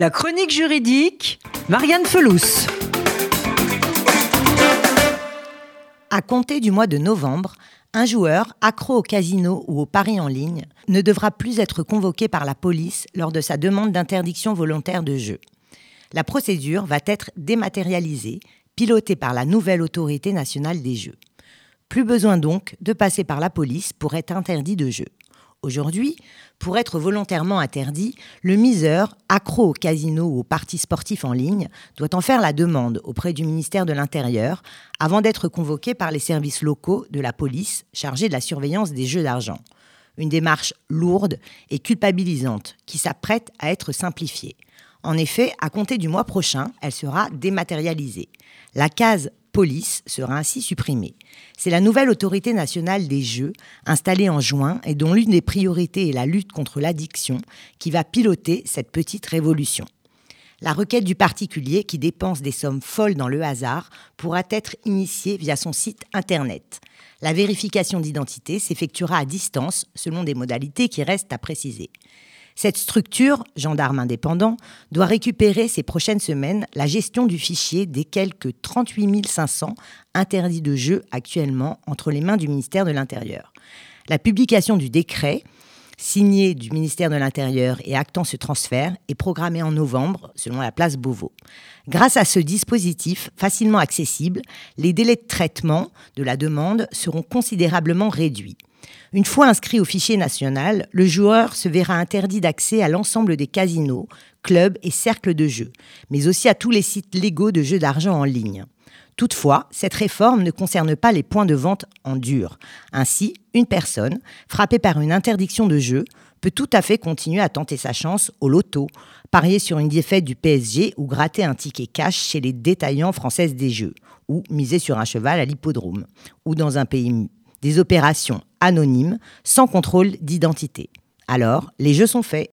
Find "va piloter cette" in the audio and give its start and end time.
57.90-58.92